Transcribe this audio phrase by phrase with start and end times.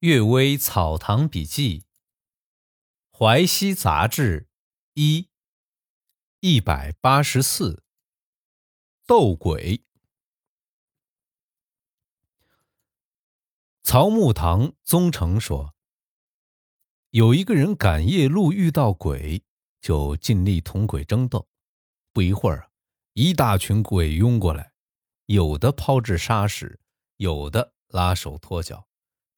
[0.00, 1.84] 阅微草堂笔记，
[3.12, 4.48] 淮西杂志
[4.94, 5.28] 一
[6.40, 7.84] 一百八十四，
[9.06, 9.84] 斗鬼。
[13.82, 15.74] 曹木堂宗成说，
[17.10, 19.44] 有一个人赶夜路遇到鬼，
[19.82, 21.46] 就尽力同鬼争斗。
[22.14, 22.72] 不一会儿，
[23.12, 24.72] 一大群鬼拥过来，
[25.26, 26.80] 有的抛掷沙石，
[27.18, 28.86] 有的拉手拖脚。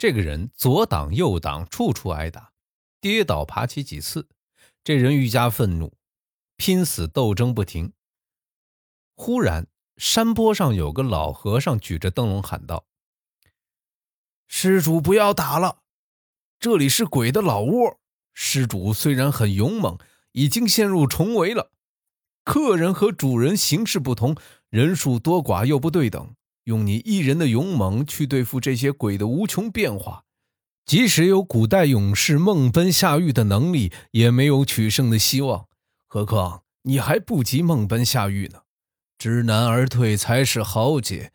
[0.03, 2.51] 这个人左挡右挡，处处挨打，
[3.01, 4.29] 跌倒爬起几次。
[4.83, 5.97] 这人愈加愤怒，
[6.57, 7.93] 拼死斗争不停。
[9.15, 12.85] 忽然，山坡上有个老和尚举着灯笼喊道
[14.49, 15.83] ：“施主不要打了，
[16.59, 18.01] 这里是鬼的老窝。
[18.35, 19.97] 施主虽然很勇猛，
[20.33, 21.71] 已经陷入重围了。
[22.43, 24.35] 客人和主人形势不同，
[24.69, 26.35] 人数多寡又不对等。”
[26.65, 30.25] 用你一人的勇猛去对付这些鬼的无穷变化，
[30.85, 35.67] 即使有古代勇士梦奔下狱的能力，也没有取胜的希望。
[36.07, 38.63] 何况你还不及梦奔下狱呢，
[39.19, 41.33] 知难而退才是豪杰。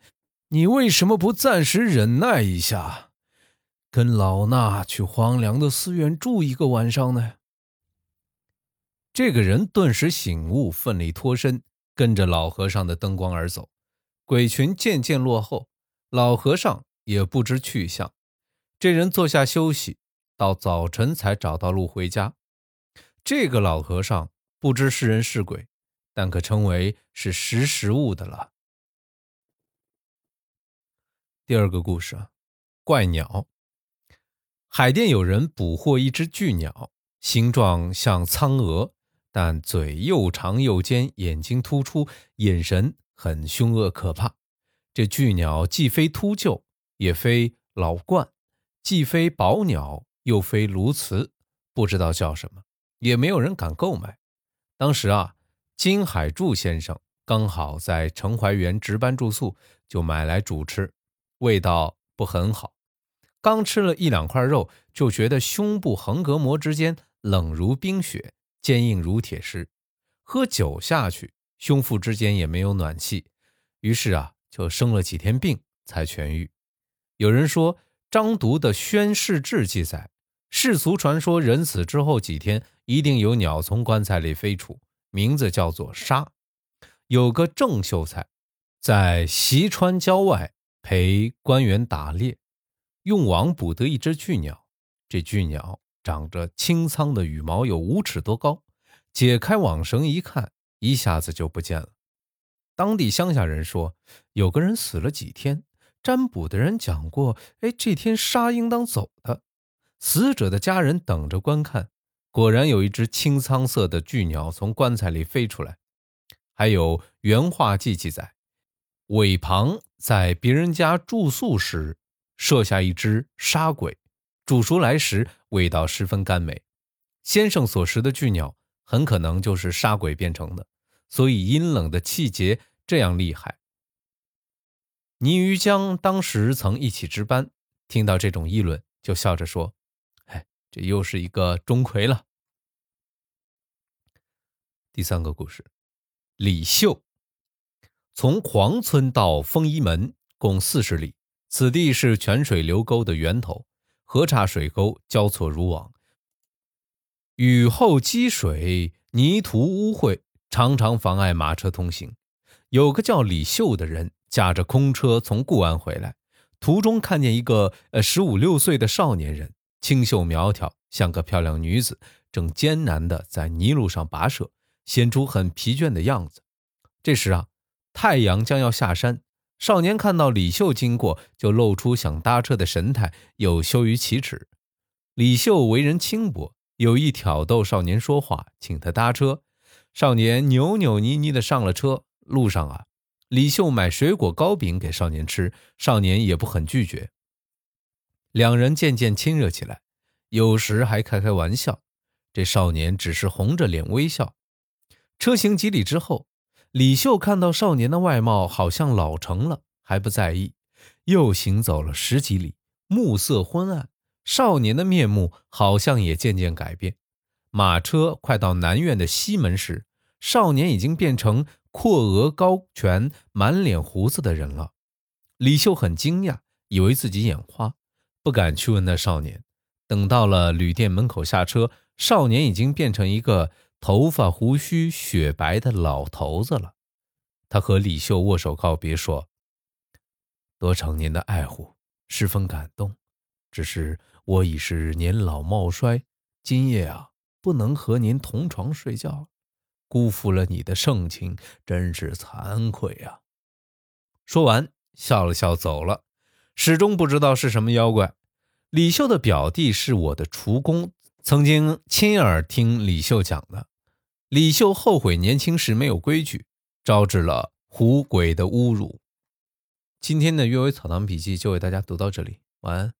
[0.48, 3.10] 你为什么不暂时忍耐一下，
[3.90, 7.34] 跟老衲去荒凉的寺院住一个晚上呢？
[9.12, 11.62] 这个人顿时醒悟，奋力脱身，
[11.94, 13.68] 跟着老和尚的灯光而走。
[14.28, 15.70] 鬼群渐渐落后，
[16.10, 18.12] 老和尚也不知去向。
[18.78, 19.96] 这人坐下休息，
[20.36, 22.34] 到早晨才找到路回家。
[23.24, 25.66] 这个老和尚不知是人是鬼，
[26.12, 28.52] 但可称为是识时务的了。
[31.46, 32.26] 第二个故事，
[32.84, 33.46] 怪鸟。
[34.66, 38.92] 海淀有人捕获一只巨鸟，形状像苍鹅，
[39.32, 42.06] 但嘴又长又尖，眼睛突出，
[42.36, 42.94] 眼神。
[43.20, 44.36] 很凶恶可怕，
[44.94, 46.62] 这巨鸟既非秃鹫，
[46.98, 48.28] 也非老鹳，
[48.84, 51.30] 既非宝鸟，又非鸬鹚，
[51.74, 52.62] 不知道叫什么，
[53.00, 54.18] 也没有人敢购买。
[54.76, 55.34] 当时啊，
[55.76, 59.56] 金海柱先生刚好在城怀园值班住宿，
[59.88, 60.94] 就买来煮吃，
[61.38, 62.72] 味道不很好。
[63.40, 69.68] 刚吃了一两块肉，就觉得胸部横膈膜之间冷如冰雪，坚硬如铁石。
[70.22, 71.32] 喝酒下去。
[71.58, 73.26] 胸腹之间也没有暖气，
[73.80, 76.50] 于是啊，就生了几天病才痊愈。
[77.16, 77.76] 有人说，
[78.10, 80.10] 张读的《宣誓志》记载，
[80.50, 84.78] 世俗传说人死之后几天，一定有鸟从棺材里飞出，
[85.10, 86.30] 名字叫做沙。
[87.08, 88.28] 有个郑秀才，
[88.80, 92.38] 在西川郊外陪官员打猎，
[93.02, 94.66] 用网捕得一只巨鸟。
[95.08, 98.62] 这巨鸟长着青苍的羽毛，有五尺多高。
[99.12, 100.52] 解开网绳一看。
[100.78, 101.88] 一下子就不见了。
[102.74, 103.96] 当地乡下人说，
[104.34, 105.64] 有个人死了几天，
[106.02, 109.42] 占卜的人讲过，哎，这天杀应当走的。
[109.98, 111.90] 死者的家人等着观看，
[112.30, 115.78] 果然有一只青苍色的巨鸟从棺材里飞出来。
[116.54, 118.34] 还有原画记记载，
[119.06, 121.96] 韦庞在别人家住宿时，
[122.36, 123.98] 设下一只杀鬼，
[124.46, 126.62] 煮熟来时味道十分甘美。
[127.24, 128.54] 先生所食的巨鸟。
[128.90, 130.66] 很可能就是杀鬼变成的，
[131.10, 133.58] 所以阴冷的气节这样厉害。
[135.18, 137.50] 倪于江当时曾一起值班，
[137.86, 139.74] 听到这种议论，就笑着说
[140.24, 142.24] ：“哎，这又是一个钟馗了。”
[144.90, 145.66] 第三个故事，
[146.36, 147.02] 李秀
[148.14, 151.14] 从黄村到丰一门共四十里，
[151.50, 153.66] 此地是泉水流沟的源头，
[154.04, 155.92] 河岔水沟交错如网。
[157.38, 160.18] 雨后积水，泥土污秽，
[160.50, 162.16] 常常妨碍马车通行。
[162.70, 166.16] 有个叫李秀的人，驾着空车从固安回来，
[166.58, 172.00] 途中看见一个呃十五六岁的少年人，清秀苗条，像个漂亮女子，
[172.32, 174.50] 正艰难地在泥路上跋涉，
[174.84, 176.42] 显出很疲倦的样子。
[177.04, 177.46] 这时啊，
[177.92, 179.20] 太阳将要下山，
[179.60, 184.48] 少年看到李秀经过，就露出想搭车的神态，又羞于启齿。
[185.14, 186.56] 李秀为人轻薄。
[186.78, 189.42] 有意挑逗少年说话，请他搭车。
[189.92, 192.04] 少年扭扭捏捏的上了车。
[192.20, 192.84] 路上啊，
[193.28, 197.10] 李秀买水果糕饼给少年吃，少年也不很拒绝。
[198.30, 199.80] 两人渐渐亲热起来，
[200.28, 201.80] 有时还开开玩笑。
[202.32, 204.34] 这少年只是红着脸微笑。
[205.18, 206.26] 车行几里之后，
[206.70, 210.52] 李秀看到少年的外貌好像老成了，还不在意。
[211.06, 212.54] 又行走了十几里，
[212.86, 213.88] 暮色昏暗。
[214.28, 216.96] 少年的面目好像也渐渐改变。
[217.48, 219.86] 马车快到南院的西门时，
[220.20, 224.74] 少年已经变成阔额高颧、满脸胡子的人了。
[225.38, 227.72] 李秀很惊讶，以为自己眼花，
[228.22, 229.42] 不敢去问那少年。
[229.86, 236.74] 等到了旅店门口下车，少年已经变成一个头发胡须雪白的老头子了。
[237.48, 239.30] 他和李秀握手告别，说
[240.60, 241.76] ：“多少年的爱护，
[242.08, 242.94] 十分感动。
[243.58, 246.04] 只是我已是年老貌衰，
[246.44, 247.08] 今夜啊，
[247.40, 249.26] 不能和您同床睡觉，
[249.88, 253.18] 辜负了你的盛情，真是惭愧啊。”
[254.24, 256.04] 说完，笑了笑走了，
[256.54, 258.14] 始终不知道是什么妖怪。
[258.70, 260.92] 李秀的表弟是我的厨工，
[261.24, 263.66] 曾经亲耳听李秀讲的。
[264.28, 266.46] 李秀后悔年轻时没有规矩，
[266.84, 269.00] 招致了狐鬼的侮辱。
[270.00, 272.94] 今天的《阅微草堂笔记》就为大家读到这里，晚安。